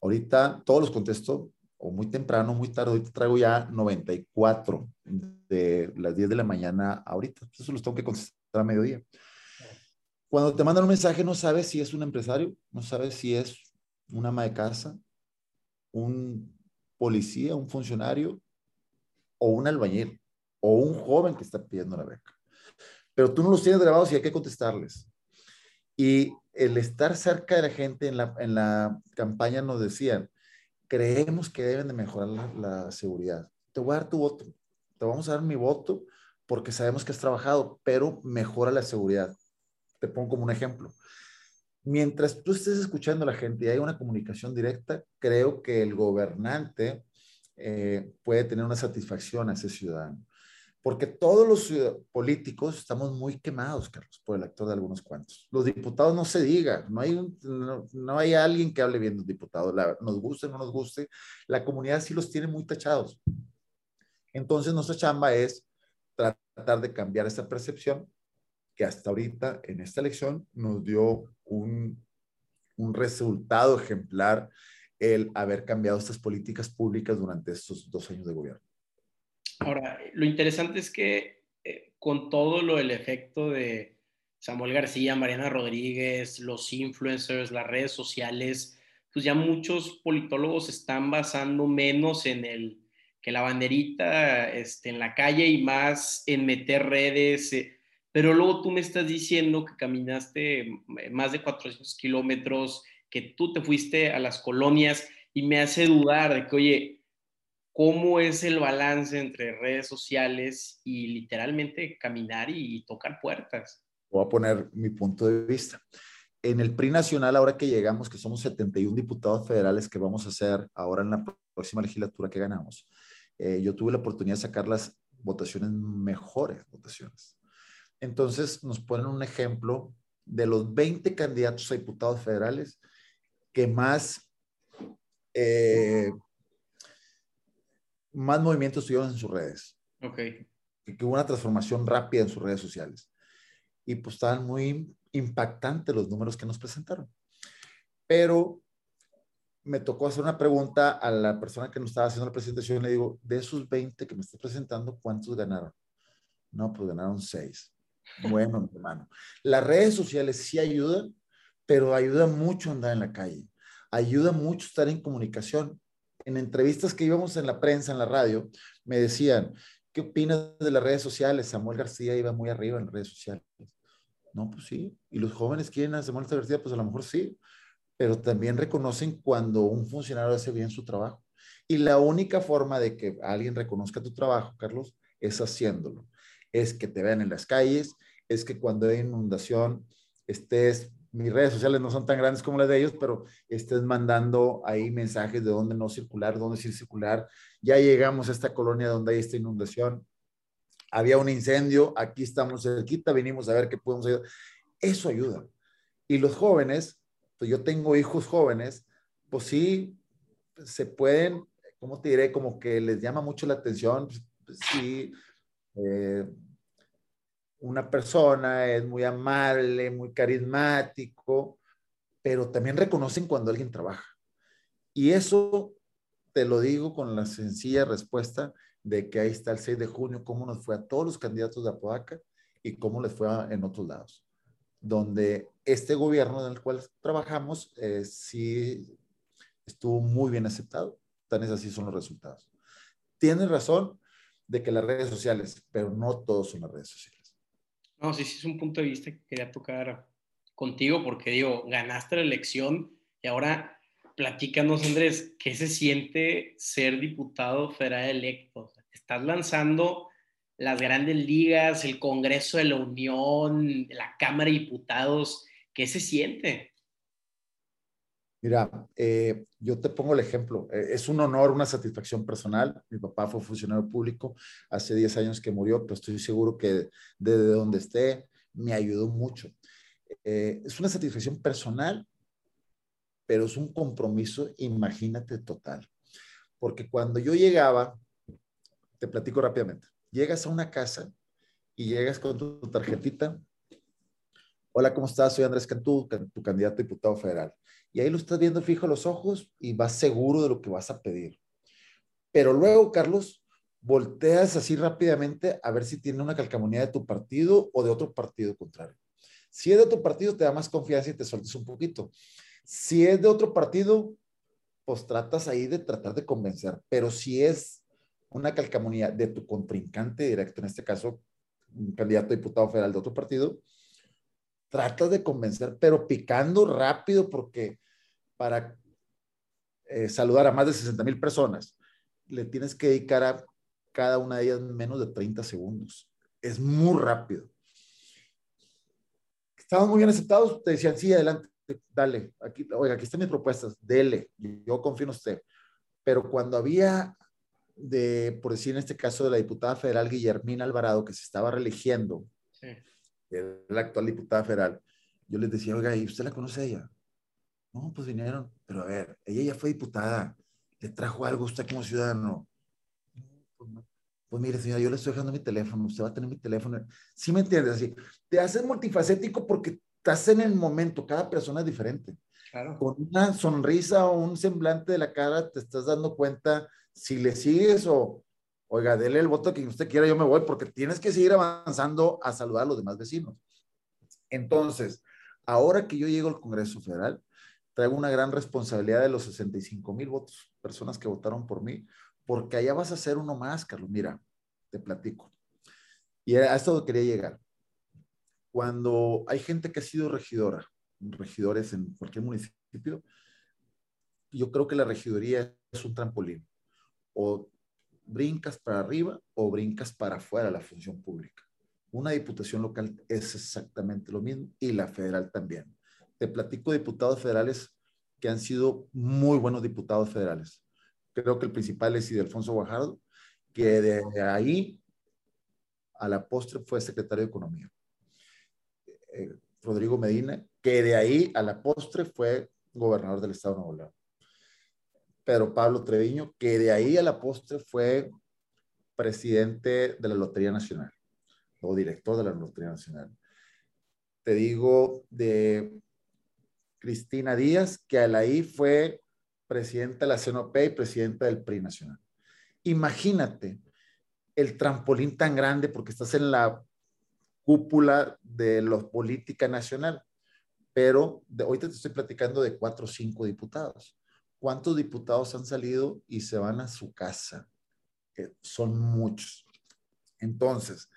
[0.00, 2.92] Ahorita todos los contesto o muy temprano, muy tarde.
[2.92, 7.48] Ahorita traigo ya 94 de las 10 de la mañana ahorita.
[7.58, 9.02] Eso los tengo que contestar a mediodía.
[10.28, 13.56] Cuando te mandan un mensaje, no sabes si es un empresario, no sabes si es
[14.10, 14.98] un ama de casa,
[15.92, 16.54] un
[16.98, 18.40] policía, un funcionario
[19.38, 20.20] o un albañil
[20.60, 22.32] o un joven que está pidiendo la beca.
[23.14, 25.08] Pero tú no los tienes grabados y hay que contestarles.
[25.96, 30.30] Y el estar cerca de la gente en la, en la campaña nos decían,
[30.88, 33.50] creemos que deben de mejorar la, seguridad.
[33.72, 34.44] Te voy a dar tu voto,
[34.98, 36.04] te vamos a dar mi voto
[36.46, 39.34] porque sabemos que has trabajado, pero mejora la seguridad.
[40.00, 40.92] Te pongo como un ejemplo.
[41.86, 45.94] Mientras tú estés escuchando a la gente y hay una comunicación directa, creo que el
[45.94, 47.04] gobernante
[47.56, 50.18] eh, puede tener una satisfacción a ese ciudadano
[50.86, 55.48] porque todos los políticos estamos muy quemados, Carlos, por el actor de algunos cuantos.
[55.50, 59.26] Los diputados no se diga, no hay, no, hay alguien que hable bien de los
[59.26, 61.08] diputados, nos guste o no nos guste,
[61.48, 63.20] la comunidad sí los tiene muy tachados.
[64.32, 65.66] Entonces, nuestra chamba es
[66.14, 68.08] tratar de cambiar esa percepción
[68.76, 72.04] que hasta ahorita en esta elección nos dio un,
[72.76, 74.48] un resultado ejemplar
[74.98, 78.60] el haber cambiado estas políticas públicas durante estos dos años de gobierno.
[79.60, 83.96] Ahora, lo interesante es que eh, con todo lo del efecto de
[84.38, 88.78] Samuel García, Mariana Rodríguez, los influencers, las redes sociales,
[89.12, 92.80] pues ya muchos politólogos están basando menos en el
[93.20, 97.52] que la banderita este, en la calle y más en meter redes.
[97.52, 97.75] Eh,
[98.16, 103.60] pero luego tú me estás diciendo que caminaste más de 400 kilómetros, que tú te
[103.60, 107.04] fuiste a las colonias y me hace dudar de que, oye,
[107.74, 113.84] ¿cómo es el balance entre redes sociales y literalmente caminar y tocar puertas?
[114.10, 115.78] Voy a poner mi punto de vista.
[116.42, 120.30] En el PRI nacional, ahora que llegamos, que somos 71 diputados federales que vamos a
[120.30, 122.88] hacer ahora en la próxima legislatura que ganamos,
[123.36, 127.35] eh, yo tuve la oportunidad de sacar las votaciones mejores votaciones.
[128.00, 132.80] Entonces nos ponen un ejemplo de los 20 candidatos a diputados federales
[133.52, 134.30] que más,
[135.32, 136.12] eh,
[138.12, 139.78] más movimientos tuvieron en sus redes.
[140.02, 140.16] Ok.
[140.16, 143.10] Que hubo una transformación rápida en sus redes sociales.
[143.86, 147.08] Y pues estaban muy impactantes los números que nos presentaron.
[148.06, 148.60] Pero
[149.64, 152.82] me tocó hacer una pregunta a la persona que nos estaba haciendo la presentación.
[152.82, 155.72] Le digo, de esos 20 que me estás presentando, ¿cuántos ganaron?
[156.52, 157.75] No, pues ganaron 6.
[158.22, 159.08] Bueno, mi hermano.
[159.42, 161.14] Las redes sociales sí ayudan,
[161.66, 163.48] pero ayuda mucho andar en la calle.
[163.90, 165.80] Ayuda mucho estar en comunicación.
[166.24, 168.50] En entrevistas que íbamos en la prensa, en la radio,
[168.84, 169.54] me decían,
[169.92, 171.46] ¿qué opinas de las redes sociales?
[171.46, 173.44] Samuel García iba muy arriba en las redes sociales.
[174.32, 174.98] No, pues sí.
[175.10, 176.62] ¿Y los jóvenes quieren a Samuel García?
[176.62, 177.38] Pues a lo mejor sí
[177.96, 181.22] pero también reconocen cuando un funcionario hace bien su trabajo.
[181.68, 186.06] Y la única forma de que alguien reconozca tu trabajo, Carlos, es haciéndolo.
[186.56, 187.94] Es que te vean en las calles,
[188.28, 189.86] es que cuando hay inundación
[190.26, 194.62] estés, mis redes sociales no son tan grandes como las de ellos, pero estés mandando
[194.64, 197.28] ahí mensajes de dónde no circular, dónde sí circular.
[197.62, 200.06] Ya llegamos a esta colonia donde hay esta inundación.
[200.90, 204.22] Había un incendio, aquí estamos cerquita, vinimos a ver qué podemos hacer.
[204.80, 205.44] Eso ayuda.
[206.08, 207.00] Y los jóvenes
[207.38, 208.86] pues yo tengo hijos jóvenes,
[209.28, 209.98] pues sí,
[210.64, 211.44] se pueden,
[211.78, 212.32] ¿cómo te diré?
[212.32, 215.12] Como que les llama mucho la atención, pues, pues sí,
[215.74, 216.26] eh,
[217.66, 221.58] una persona es muy amable, muy carismático,
[222.22, 224.04] pero también reconocen cuando alguien trabaja.
[224.92, 225.72] Y eso
[226.32, 228.52] te lo digo con la sencilla respuesta
[228.82, 231.64] de que ahí está el 6 de junio, cómo nos fue a todos los candidatos
[231.64, 232.20] de Apodaca
[232.62, 234.26] y cómo les fue en otros lados
[234.80, 238.96] donde este gobierno en el cual trabajamos eh, sí
[239.66, 240.98] estuvo muy bien aceptado.
[241.28, 242.48] Tan es así son los resultados.
[243.18, 243.98] Tienes razón
[244.46, 247.15] de que las redes sociales, pero no todos son las redes sociales.
[247.98, 250.06] No, sí, sí es un punto de vista que quería tocar
[250.54, 253.80] contigo porque digo, ganaste la elección y ahora
[254.16, 258.72] platícanos, Andrés, ¿qué se siente ser diputado federal electo?
[258.90, 260.08] Estás lanzando
[260.56, 266.72] las grandes ligas, el Congreso de la Unión, la Cámara de Diputados, ¿qué se siente?
[268.42, 270.68] Mira, eh, yo te pongo el ejemplo.
[270.72, 272.82] Eh, es un honor, una satisfacción personal.
[272.90, 274.34] Mi papá fue funcionario público
[274.70, 279.50] hace 10 años que murió, pero estoy seguro que desde donde esté me ayudó mucho.
[280.24, 282.06] Eh, es una satisfacción personal,
[283.26, 285.86] pero es un compromiso, imagínate, total.
[286.58, 287.98] Porque cuando yo llegaba,
[288.98, 291.12] te platico rápidamente, llegas a una casa
[291.74, 293.38] y llegas con tu tarjetita.
[294.72, 295.34] Hola, ¿cómo estás?
[295.34, 297.52] Soy Andrés Cantú, tu candidato a diputado federal.
[297.96, 300.90] Y ahí lo estás viendo fijo los ojos y vas seguro de lo que vas
[300.90, 301.40] a pedir.
[302.30, 303.42] Pero luego, Carlos,
[303.80, 308.12] volteas así rápidamente a ver si tiene una calcamonía de tu partido o de otro
[308.12, 308.94] partido contrario.
[309.48, 312.10] Si es de tu partido, te da más confianza y te sueltes un poquito.
[312.64, 314.14] Si es de otro partido,
[314.84, 316.78] pues tratas ahí de tratar de convencer.
[316.90, 317.82] Pero si es
[318.28, 321.22] una calcamonía de tu contrincante directo, en este caso,
[321.74, 323.58] un candidato a diputado federal de otro partido,
[324.68, 327.78] tratas de convencer, pero picando rápido porque
[328.36, 328.76] para
[329.86, 331.76] eh, saludar a más de 60 mil personas,
[332.28, 333.44] le tienes que dedicar a
[333.92, 336.10] cada una de ellas menos de 30 segundos.
[336.42, 337.48] Es muy rápido.
[339.56, 341.48] Estaban muy bien aceptados, te decían, sí, adelante,
[341.88, 345.42] dale, aquí, oiga, aquí están mis propuestas, dele, yo confío en usted.
[346.04, 347.16] Pero cuando había
[347.74, 351.50] de, por decir en este caso, de la diputada federal Guillermina Alvarado, que se estaba
[351.50, 352.68] reeligiendo, sí.
[353.68, 354.80] la actual diputada federal,
[355.28, 356.90] yo les decía, oiga, ¿y usted la conoce a ella?
[357.76, 360.34] No, pues vinieron, pero a ver, ella ya fue diputada,
[360.80, 362.48] le trajo algo usted como ciudadano.
[363.58, 363.70] Pues,
[364.30, 366.82] pues, mire, señora, yo le estoy dejando mi teléfono, usted va a tener mi teléfono.
[367.14, 367.74] ¿Sí me entiendes?
[367.74, 367.94] Así,
[368.30, 372.16] te haces multifacético porque estás en el momento, cada persona es diferente.
[372.50, 372.78] Claro.
[372.78, 377.36] Con una sonrisa o un semblante de la cara te estás dando cuenta si le
[377.36, 378.24] sigues o,
[378.68, 382.18] oiga, dele el voto que usted quiera, yo me voy, porque tienes que seguir avanzando
[382.22, 383.34] a saludar a los demás vecinos.
[384.30, 385.02] Entonces,
[385.44, 387.22] ahora que yo llego al Congreso Federal,
[387.76, 391.86] traigo una gran responsabilidad de los 65 mil votos, personas que votaron por mí,
[392.24, 393.90] porque allá vas a ser uno más, Carlos.
[393.90, 394.18] Mira,
[394.70, 395.30] te platico.
[396.24, 397.38] Y a esto quería llegar.
[398.50, 400.66] Cuando hay gente que ha sido regidora,
[401.00, 403.04] regidores en cualquier municipio,
[404.32, 406.48] yo creo que la regiduría es un trampolín.
[407.12, 407.50] O
[408.06, 411.42] brincas para arriba o brincas para afuera la función pública.
[411.90, 415.76] Una diputación local es exactamente lo mismo y la federal también.
[416.18, 417.70] Te platico diputados federales
[418.20, 420.62] que han sido muy buenos diputados federales.
[421.12, 423.00] Creo que el principal es Alfonso Guajardo,
[423.52, 424.80] que de ahí
[425.98, 427.70] a la postre fue secretario de Economía.
[429.12, 433.76] Eh, Rodrigo Medina, que de ahí a la postre fue gobernador del estado de Nuevo
[433.76, 433.92] León.
[435.24, 438.10] Pedro Pablo Treviño, que de ahí a la postre fue
[438.94, 440.90] presidente de la Lotería Nacional
[441.60, 443.10] o director de la Lotería Nacional.
[444.22, 445.80] Te digo de
[446.86, 449.02] Cristina Díaz, que ahí fue
[449.48, 451.98] presidenta de la CNOP y presidenta del PRI Nacional.
[452.62, 453.60] Imagínate
[454.36, 456.62] el trampolín tan grande porque estás en la
[457.42, 460.00] cúpula de la política nacional,
[460.72, 463.98] pero de, ahorita te estoy platicando de cuatro o cinco diputados.
[464.38, 467.48] ¿Cuántos diputados han salido y se van a su casa?
[468.40, 469.44] son muchos.
[470.20, 470.88] Entonces,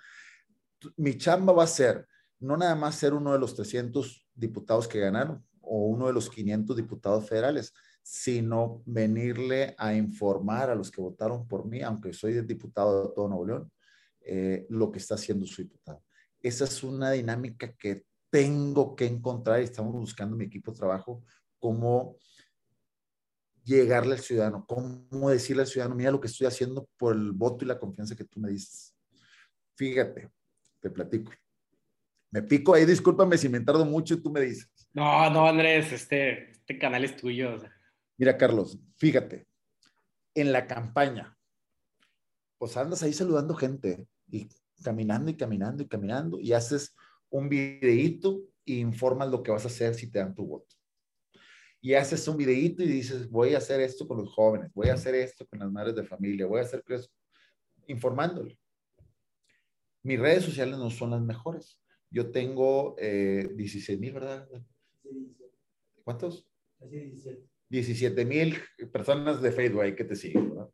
[0.96, 2.08] mi chamba va a ser
[2.40, 6.30] no nada más ser uno de los 300 diputados que ganaron o uno de los
[6.30, 12.42] 500 diputados federales, sino venirle a informar a los que votaron por mí, aunque soy
[12.42, 13.72] diputado de todo Nuevo León,
[14.22, 16.04] eh, lo que está haciendo su diputado.
[16.42, 21.24] Esa es una dinámica que tengo que encontrar y estamos buscando mi equipo de trabajo
[21.60, 22.18] cómo
[23.64, 27.64] llegarle al ciudadano, cómo decirle al ciudadano, mira lo que estoy haciendo por el voto
[27.64, 28.96] y la confianza que tú me dices.
[29.76, 30.32] Fíjate,
[30.80, 31.32] te platico.
[32.32, 34.79] Me pico ahí, discúlpame si me tardo mucho y tú me dices.
[34.94, 37.58] No, no, Andrés, este, este canal es tuyo.
[38.18, 39.48] Mira, Carlos, fíjate,
[40.34, 41.38] en la campaña,
[42.58, 44.50] pues andas ahí saludando gente y
[44.84, 46.96] caminando y caminando y caminando y haces
[47.30, 50.80] un videíto e informas lo que vas a hacer si te dan tu voto
[51.82, 54.94] y haces un videíto y dices, voy a hacer esto con los jóvenes, voy a
[54.94, 57.14] hacer esto con las madres de familia, voy a hacer esto,
[57.88, 58.60] informándole.
[60.04, 61.80] Mis redes sociales no son las mejores.
[62.10, 64.48] Yo tengo eh, 16 mil, ¿verdad?
[66.04, 66.48] ¿Cuántos?
[67.70, 68.58] 17 mil
[68.92, 70.70] personas de Facebook ahí que te siguen, ¿verdad?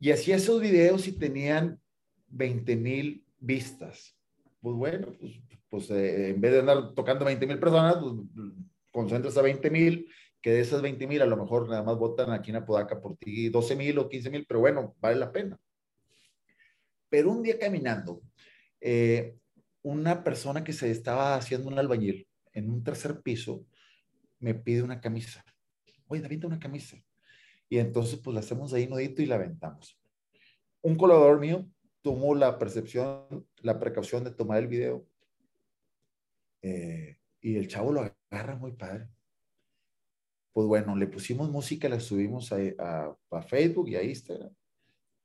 [0.00, 1.80] Y hacía esos videos y tenían
[2.28, 4.16] 20 mil vistas.
[4.60, 8.14] Pues bueno, pues, pues eh, en vez de andar tocando 20 mil personas, pues
[8.92, 10.08] concentras a 20 mil,
[10.40, 13.16] que de esas 20 mil a lo mejor nada más votan aquí en Apodaca por
[13.16, 15.58] ti 12 mil o 15 mil, pero bueno, vale la pena.
[17.08, 18.22] Pero un día caminando,
[18.80, 19.36] eh,
[19.82, 22.27] una persona que se estaba haciendo un albañil
[22.58, 23.64] en un tercer piso
[24.40, 25.44] me pide una camisa.
[26.06, 26.96] Oye, David, una camisa.
[27.68, 29.98] Y entonces, pues la hacemos ahí nudito y la aventamos.
[30.80, 31.66] Un colaborador mío
[32.02, 35.06] tomó la percepción, la precaución de tomar el video.
[36.62, 39.08] Eh, y el chavo lo agarra muy padre.
[40.52, 44.52] Pues bueno, le pusimos música, la subimos a, a, Facebook y a Instagram.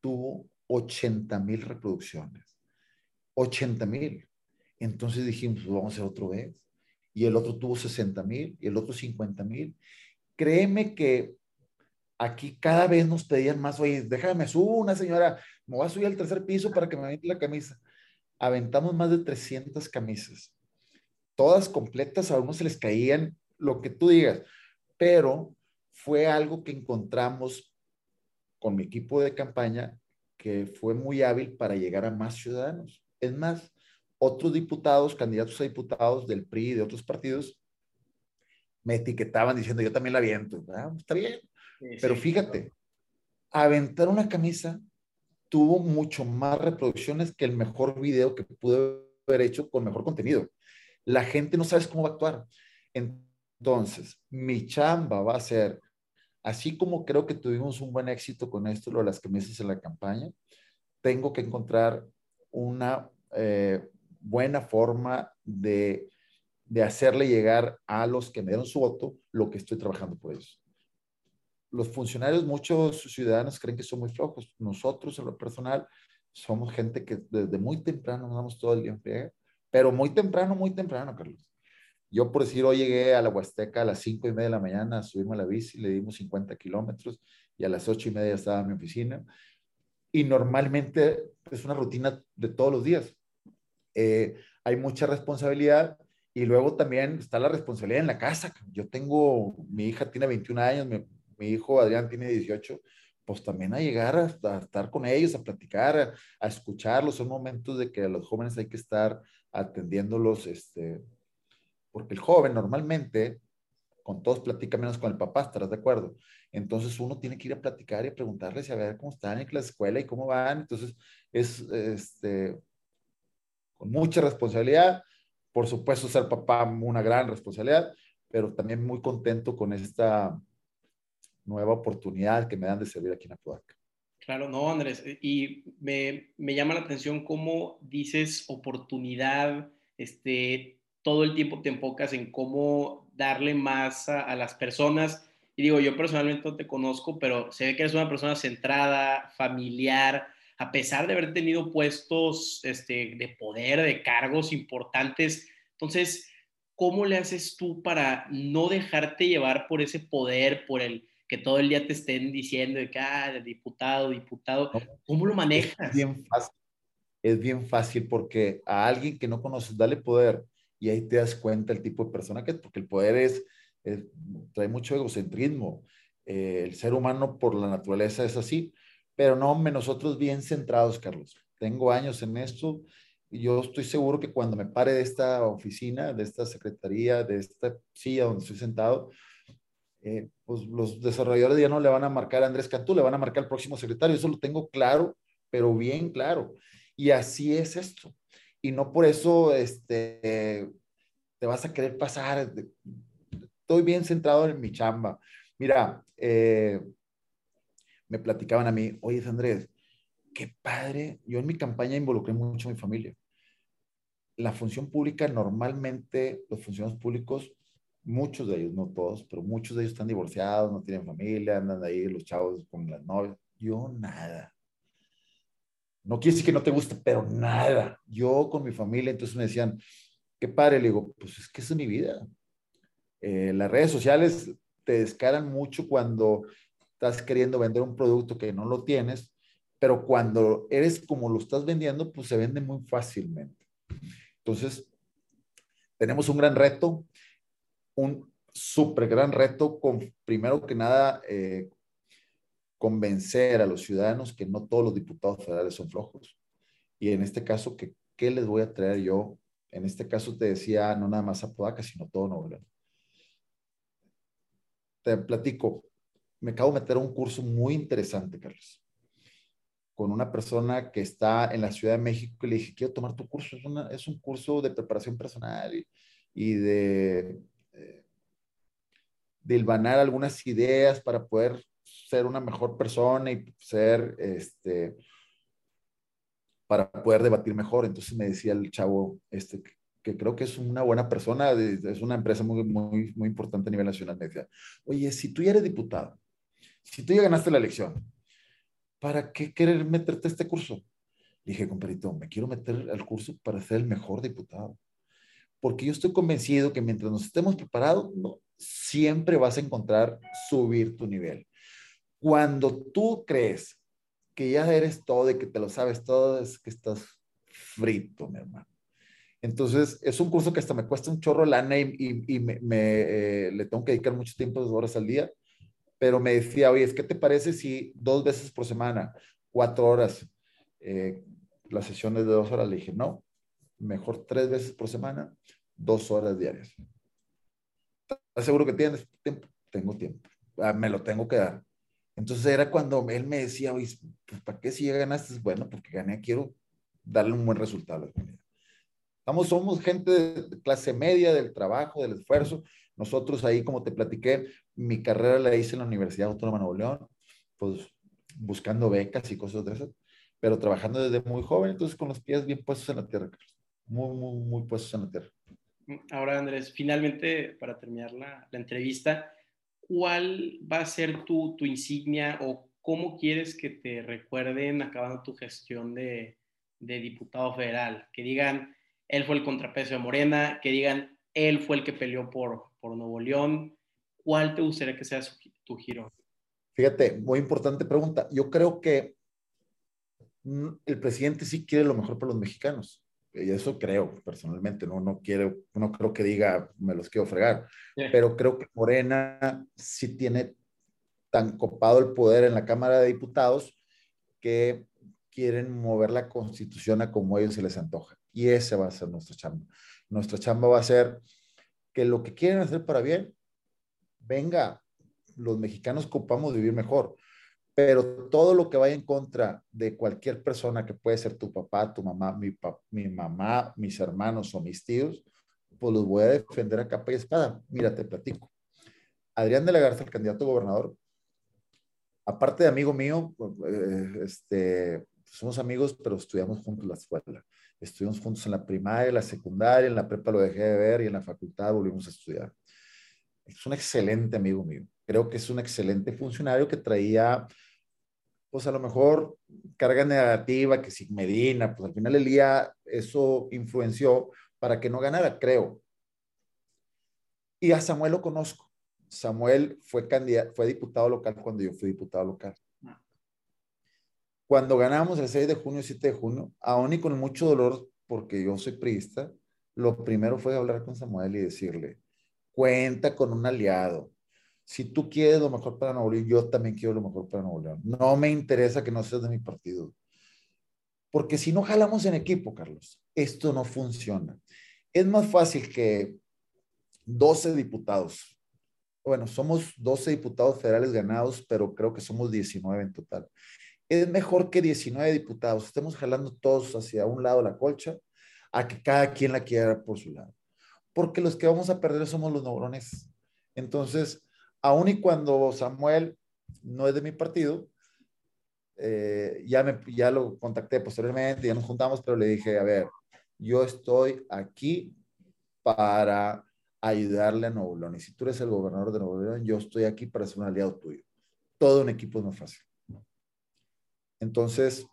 [0.02, 2.58] Tuvo 80 mil reproducciones.
[3.36, 4.28] 80 mil.
[4.80, 6.54] Entonces dijimos, pues vamos a hacer otro vez.
[7.14, 9.76] Y el otro tuvo 60 mil y el otro 50 mil.
[10.36, 11.36] Créeme que
[12.18, 16.08] aquí cada vez nos pedían más, oye, déjame, subo una señora, me voy a subir
[16.08, 17.80] al tercer piso para que me mete la camisa.
[18.40, 20.54] Aventamos más de 300 camisas
[21.36, 24.42] todas completas, a algunos se les caían lo que tú digas,
[24.98, 25.56] pero
[25.92, 27.74] fue algo que encontramos
[28.60, 29.98] con mi equipo de campaña
[30.38, 33.04] que fue muy hábil para llegar a más ciudadanos.
[33.20, 33.73] Es más,
[34.24, 37.60] otros diputados, candidatos a diputados del PRI y de otros partidos,
[38.84, 40.64] me etiquetaban diciendo, yo también la aviento.
[40.76, 41.40] Ah, está bien.
[42.02, 42.74] Pero fíjate,
[43.52, 44.80] aventar una camisa
[45.50, 50.50] tuvo mucho más reproducciones que el mejor video que pude haber hecho con mejor contenido
[51.06, 52.46] la gente no sabe cómo va a actuar.
[52.94, 55.82] Entonces, mi chamba va a ser,
[56.44, 59.68] así como creo que tuvimos un buen éxito con esto, lo de las camisas en
[59.68, 60.30] la campaña,
[61.02, 62.06] tengo que encontrar
[62.52, 63.90] una eh,
[64.24, 66.10] buena forma de,
[66.66, 70.32] de hacerle llegar a los que me dieron su voto lo que estoy trabajando por
[70.32, 70.62] ellos.
[71.70, 74.52] Los funcionarios, muchos ciudadanos creen que son muy flojos.
[74.60, 75.88] Nosotros, en lo personal,
[76.32, 79.32] somos gente que desde muy temprano nos damos todo el día en
[79.70, 81.48] pero muy temprano, muy temprano, Carlos.
[82.12, 84.60] Yo, por decir, hoy llegué a la Huasteca a las cinco y media de la
[84.60, 87.20] mañana, subimos a la bici, le dimos 50 kilómetros
[87.58, 89.26] y a las ocho y media estaba en mi oficina.
[90.12, 93.16] y normalmente es una rutina de todos los días.
[93.96, 95.98] Eh, hay mucha responsabilidad
[96.34, 98.54] y luego también está la responsabilidad en la casa.
[98.72, 102.80] Yo tengo, mi hija tiene 21 años, mi, hijo Adrián tiene 18,
[103.26, 107.16] pues también a llegar a, estar con ellos, a platicar, a, escucharlos.
[107.16, 111.02] Son momentos de que a los jóvenes hay que estar atendiéndolos, este,
[111.92, 113.42] porque el joven normalmente
[114.04, 116.18] con todos platica menos con el papá, ¿estarás de acuerdo?
[116.52, 119.40] Entonces uno tiene que ir a platicar y a preguntarles y a ver cómo están
[119.40, 120.62] en la escuela y cómo van.
[120.62, 120.96] Entonces
[121.32, 122.60] es este,
[123.84, 125.04] con mucha responsabilidad.
[125.52, 127.94] Por supuesto, ser papá, una gran responsabilidad,
[128.30, 130.40] pero también muy contento con esta
[131.44, 133.76] nueva oportunidad que me dan de servir aquí en Apodaca.
[134.20, 135.04] Claro, no, Andrés.
[135.22, 142.14] Y me, me llama la atención cómo dices oportunidad, este, todo el tiempo te enfocas
[142.14, 145.30] en cómo darle más a, las personas.
[145.58, 149.30] Y digo, yo personalmente no te conozco, pero se ve que eres una persona centrada,
[149.36, 155.50] familiar, a pesar de haber tenido puestos este, de poder, de cargos importantes.
[155.72, 156.30] Entonces,
[156.76, 161.60] ¿cómo le haces tú para no dejarte llevar por ese poder, por el que todo
[161.60, 164.72] el día te estén diciendo de que, ah, diputado, diputado?
[165.06, 165.90] ¿Cómo lo manejas?
[165.90, 166.56] Es bien fácil.
[167.24, 170.44] Es bien fácil porque a alguien que no conoces, dale poder
[170.78, 173.44] y ahí te das cuenta el tipo de persona que es, porque el poder es,
[174.54, 175.86] trae mucho egocentrismo.
[176.26, 178.74] Eh, el ser humano por la naturaleza es así,
[179.16, 181.36] pero no, nosotros bien centrados, Carlos.
[181.60, 182.82] Tengo años en esto
[183.30, 187.38] y yo estoy seguro que cuando me pare de esta oficina, de esta secretaría, de
[187.38, 189.10] esta silla donde estoy sentado,
[190.02, 193.14] eh, pues los desarrolladores ya no le van a marcar a Andrés Cantú, le van
[193.14, 194.16] a marcar al próximo secretario.
[194.16, 195.16] Eso lo tengo claro,
[195.50, 196.56] pero bien claro.
[196.96, 198.14] Y así es esto
[198.64, 200.72] y no por eso este,
[201.38, 202.54] te vas a querer pasar.
[203.62, 205.20] Estoy bien centrado en mi chamba.
[205.60, 206.82] Mira, eh,
[208.14, 209.68] me platicaban a mí, oye, Andrés,
[210.34, 211.20] qué padre.
[211.26, 213.14] Yo en mi campaña involucré mucho a mi familia.
[214.38, 217.52] La función pública, normalmente los funcionarios públicos,
[218.04, 221.84] muchos de ellos, no todos, pero muchos de ellos están divorciados, no tienen familia, andan
[221.84, 223.38] ahí los chavos con las novias.
[223.60, 224.54] Yo nada
[226.04, 228.00] no quiere decir que no te guste, pero nada.
[228.06, 229.80] Yo con mi familia, entonces me decían,
[230.40, 232.28] qué padre, le digo, pues es que es mi vida.
[233.22, 234.52] Eh, las redes sociales
[234.84, 236.46] te descaran mucho cuando
[237.04, 239.34] estás queriendo vender un producto que no lo tienes,
[239.78, 243.66] pero cuando eres como lo estás vendiendo, pues se vende muy fácilmente.
[244.38, 244.90] Entonces,
[245.98, 247.06] tenemos un gran reto,
[247.96, 251.70] un súper gran reto con, primero que nada, eh,
[252.78, 256.38] convencer a los ciudadanos que no todos los diputados federales son flojos.
[257.00, 259.38] Y en este caso, que, ¿qué les voy a traer yo?
[259.72, 262.66] En este caso te decía, no nada más a Podaca, sino todo Nuevo León.
[265.04, 265.84] Te platico,
[266.44, 268.84] me acabo de meter a un curso muy interesante, Carlos,
[269.96, 273.16] con una persona que está en la Ciudad de México y le dije, quiero tomar
[273.16, 273.56] tu curso.
[273.56, 275.88] Es, es un curso de preparación personal y,
[276.34, 278.04] y de, eh,
[279.42, 279.60] de
[280.02, 284.98] algunas ideas para poder ser una mejor persona y ser, este,
[286.68, 287.86] para poder debatir mejor.
[287.86, 289.64] Entonces me decía el chavo, este,
[290.02, 293.72] que creo que es una buena persona, es una empresa muy, muy, muy importante a
[293.72, 294.18] nivel nacional.
[294.18, 294.46] Me decía,
[294.84, 296.20] oye, si tú ya eres diputado,
[296.84, 298.06] si tú ya ganaste la elección,
[299.00, 300.84] ¿para qué querer meterte este curso?
[301.46, 304.78] dije, compadrito, me quiero meter al curso para ser el mejor diputado.
[305.60, 308.12] Porque yo estoy convencido que mientras nos estemos preparados,
[308.58, 310.20] siempre vas a encontrar
[310.50, 311.48] subir tu nivel.
[312.20, 313.80] Cuando tú crees
[314.36, 317.06] que ya eres todo y que te lo sabes todo, es que estás
[317.46, 318.68] frito, mi hermano.
[319.42, 323.52] Entonces, es un curso que hasta me cuesta un chorro lana y, y, me, eh,
[323.54, 325.30] le tengo que dedicar mucho tiempo, dos horas al día.
[326.04, 329.16] Pero me decía, oye, ¿qué te parece si dos veces por semana,
[329.54, 330.30] cuatro horas,
[330.82, 331.24] eh,
[331.70, 332.68] las sesiones de dos horas?
[332.68, 333.24] Le dije, no,
[333.80, 335.34] mejor tres veces por semana,
[335.78, 336.76] dos horas diarias.
[338.10, 339.48] ¿Estás seguro que tienes tiempo?
[339.70, 340.30] Tengo tiempo.
[340.58, 341.64] Ah, me lo tengo que dar.
[342.18, 345.40] Entonces era cuando él me decía, oye, pues ¿para qué si ya ganaste?
[345.40, 346.54] Bueno, porque gané, quiero
[347.02, 348.40] darle un buen resultado a la comunidad.
[349.20, 352.62] Estamos, somos gente de clase media, del trabajo, del esfuerzo.
[353.04, 356.78] Nosotros ahí, como te platiqué, mi carrera la hice en la Universidad Autónoma de Nuevo
[356.78, 357.08] León,
[357.58, 357.86] pues
[358.38, 359.90] buscando becas y cosas de esas,
[360.40, 363.30] pero trabajando desde muy joven, entonces con los pies bien puestos en la tierra,
[363.88, 365.30] muy, muy, muy puestos en la tierra.
[366.12, 369.34] Ahora, Andrés, finalmente, para terminar la, la entrevista,
[369.82, 375.36] ¿cuál va a ser tu, tu insignia o cómo quieres que te recuerden acabando tu
[375.36, 376.38] gestión de,
[376.80, 378.08] de, diputado federal?
[378.14, 378.74] Que digan,
[379.10, 382.96] él fue el contrapeso de Morena, que digan, él fue el que peleó por, por
[382.96, 383.78] Nuevo León.
[384.24, 385.22] ¿Cuál te gustaría que sea
[385.64, 386.14] tu giro?
[386.74, 388.28] Fíjate, muy importante pregunta.
[388.32, 389.16] Yo creo que
[390.44, 393.04] mm, el presidente sí quiere lo mejor para los mexicanos.
[393.34, 397.68] Y eso creo, personalmente, no, no, quiero, no creo que diga me los quiero fregar,
[397.96, 400.54] pero creo que Morena sí tiene
[401.32, 403.76] tan copado el poder en la Cámara de Diputados
[404.40, 404.86] que
[405.32, 408.16] quieren mover la constitución a como a ellos se les antoja.
[408.32, 409.66] Y ese va a ser nuestra chamba.
[410.14, 411.20] Nuestra chamba va a ser
[411.92, 413.34] que lo que quieren hacer para bien,
[414.20, 414.80] venga,
[415.36, 417.16] los mexicanos ocupamos vivir mejor,
[417.74, 421.92] pero todo lo que vaya en contra de cualquier persona que puede ser tu papá,
[421.92, 422.56] tu mamá, mi,
[422.92, 425.24] mi mamá, mis hermanos o mis tíos,
[425.80, 427.60] pues los voy a defender a capa y espada.
[427.68, 428.52] Mira, te platico.
[429.34, 430.96] Adrián de la Garza, el candidato a gobernador,
[432.24, 433.36] aparte de amigo mío,
[433.68, 437.44] eh, este, somos amigos, pero estudiamos juntos la escuela.
[437.80, 441.02] Estuvimos juntos en la primaria, en la secundaria, en la prepa lo dejé de ver
[441.02, 442.54] y en la facultad volvimos a estudiar.
[443.46, 444.86] Es un excelente amigo mío.
[445.06, 447.46] Creo que es un excelente funcionario que traía,
[448.50, 449.38] pues a lo mejor
[449.76, 455.00] carga negativa, que sin Medina, pues al final del día eso influenció para que no
[455.00, 455.82] ganara, creo.
[457.60, 458.70] Y a Samuel lo conozco.
[459.10, 462.56] Samuel fue, candidato, fue diputado local cuando yo fui diputado local.
[464.48, 468.44] Cuando ganamos el 6 de junio, 7 de junio, aún y con mucho dolor, porque
[468.44, 469.32] yo soy priista,
[469.76, 472.00] lo primero fue hablar con Samuel y decirle,
[472.52, 474.12] cuenta con un aliado.
[474.66, 477.62] Si tú quieres lo mejor para Nuevo León, yo también quiero lo mejor para Nuevo
[477.62, 477.82] León.
[477.84, 479.94] No me interesa que no seas de mi partido.
[481.12, 484.38] Porque si no jalamos en equipo, Carlos, esto no funciona.
[484.94, 486.16] Es más fácil que
[487.06, 488.38] 12 diputados.
[489.04, 493.28] Bueno, somos 12 diputados federales ganados, pero creo que somos 19 en total
[493.90, 497.98] es mejor que 19 diputados estemos jalando todos hacia un lado la colcha
[498.52, 500.34] a que cada quien la quiera por su lado.
[500.94, 503.10] Porque los que vamos a perder somos los neurones.
[503.56, 504.26] Entonces,
[504.62, 506.18] aun y cuando Samuel
[506.62, 507.68] no es de mi partido,
[508.78, 512.88] eh, ya, me, ya lo contacté posteriormente, ya nos juntamos, pero le dije, a ver,
[513.38, 514.96] yo estoy aquí
[515.64, 516.46] para
[516.82, 517.96] ayudarle a Nuevo León.
[517.96, 520.76] Y si tú eres el gobernador de Nuevo yo estoy aquí para ser un aliado
[520.76, 521.04] tuyo.
[521.58, 522.62] Todo un equipo es más fácil.
[524.20, 524.86] Entonces,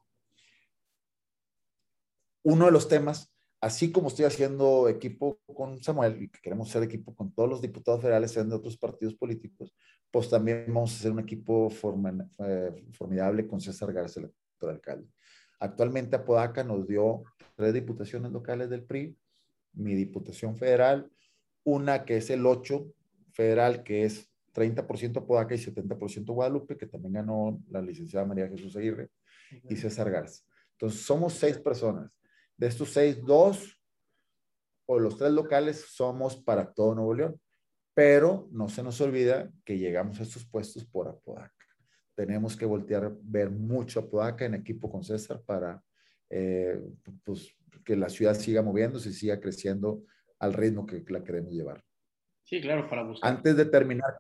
[2.43, 6.83] uno de los temas, así como estoy haciendo equipo con Samuel y que queremos ser
[6.83, 9.75] equipo con todos los diputados federales, sean de otros partidos políticos,
[10.11, 14.29] pues también vamos a hacer un equipo eh, formidable con César García,
[14.61, 15.09] el alcalde.
[15.59, 17.23] Actualmente Apodaca nos dio
[17.55, 19.17] tres diputaciones locales del PRI,
[19.75, 21.11] mi diputación federal,
[21.65, 22.87] una que es el 8
[23.33, 28.77] federal, que es 30% Apodaca y 70% Guadalupe, que también ganó la licenciada María Jesús
[28.77, 29.11] Aguirre,
[29.69, 30.45] y César Garza.
[30.73, 32.11] Entonces, somos seis personas.
[32.57, 33.81] De estos seis, dos
[34.87, 37.41] o los tres locales somos para todo Nuevo León.
[37.95, 41.53] Pero no se nos olvida que llegamos a estos puestos por Apodaca.
[42.15, 45.83] Tenemos que voltear, ver mucho Apodaca en equipo con César para
[46.29, 46.81] eh,
[47.25, 50.05] pues, que la ciudad siga moviéndose y siga creciendo
[50.39, 51.85] al ritmo que la queremos llevar.
[52.51, 53.31] Sí, claro, para buscar.
[53.31, 54.19] Antes de terminar,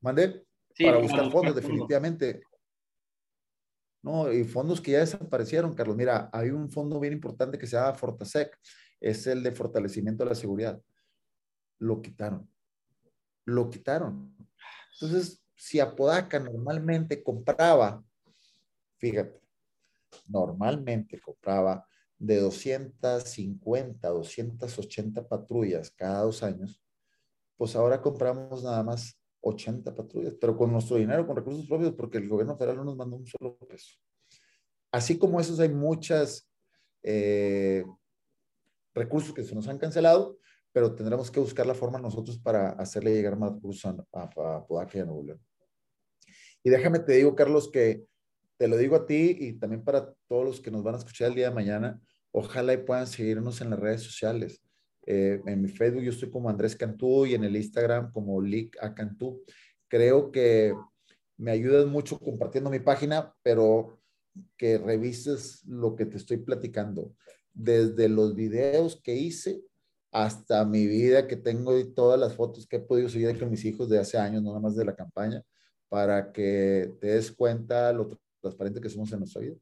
[0.00, 0.46] ¿mande?
[0.78, 2.40] para buscar fondos, definitivamente.
[4.00, 5.96] No, y fondos que ya desaparecieron, Carlos.
[5.96, 8.56] Mira, hay un fondo bien importante que se llama Fortasec,
[9.00, 10.80] es el de fortalecimiento de la seguridad.
[11.80, 12.48] Lo quitaron.
[13.44, 14.36] Lo quitaron.
[14.92, 18.04] Entonces, si Apodaca normalmente compraba,
[18.98, 19.40] fíjate,
[20.28, 21.84] normalmente compraba
[22.16, 26.80] de 250, 280 patrullas cada dos años,
[27.56, 32.18] pues ahora compramos nada más 80 patrullas, pero con nuestro dinero, con recursos propios, porque
[32.18, 33.96] el gobierno federal no nos mandó un solo peso.
[34.90, 36.50] Así como esos, hay muchas
[37.02, 37.84] eh,
[38.94, 40.38] recursos que se nos han cancelado,
[40.72, 44.98] pero tendremos que buscar la forma nosotros para hacerle llegar más recursos a, a, Podaca
[44.98, 45.40] y a Nuevo León.
[46.62, 48.04] Y déjame te digo, Carlos, que
[48.56, 51.28] te lo digo a ti y también para todos los que nos van a escuchar
[51.28, 52.00] el día de mañana,
[52.32, 54.62] ojalá y puedan seguirnos en las redes sociales.
[55.06, 58.76] Eh, en mi Facebook yo estoy como Andrés Cantú y en el Instagram como Lick
[58.82, 59.42] a Cantú.
[59.88, 60.74] Creo que
[61.36, 64.00] me ayudas mucho compartiendo mi página, pero
[64.56, 67.14] que revises lo que te estoy platicando.
[67.54, 69.62] Desde los videos que hice
[70.10, 73.64] hasta mi vida que tengo y todas las fotos que he podido seguir con mis
[73.64, 75.42] hijos de hace años, no nada más de la campaña,
[75.88, 79.56] para que te des cuenta lo transparente que somos en nuestra vida.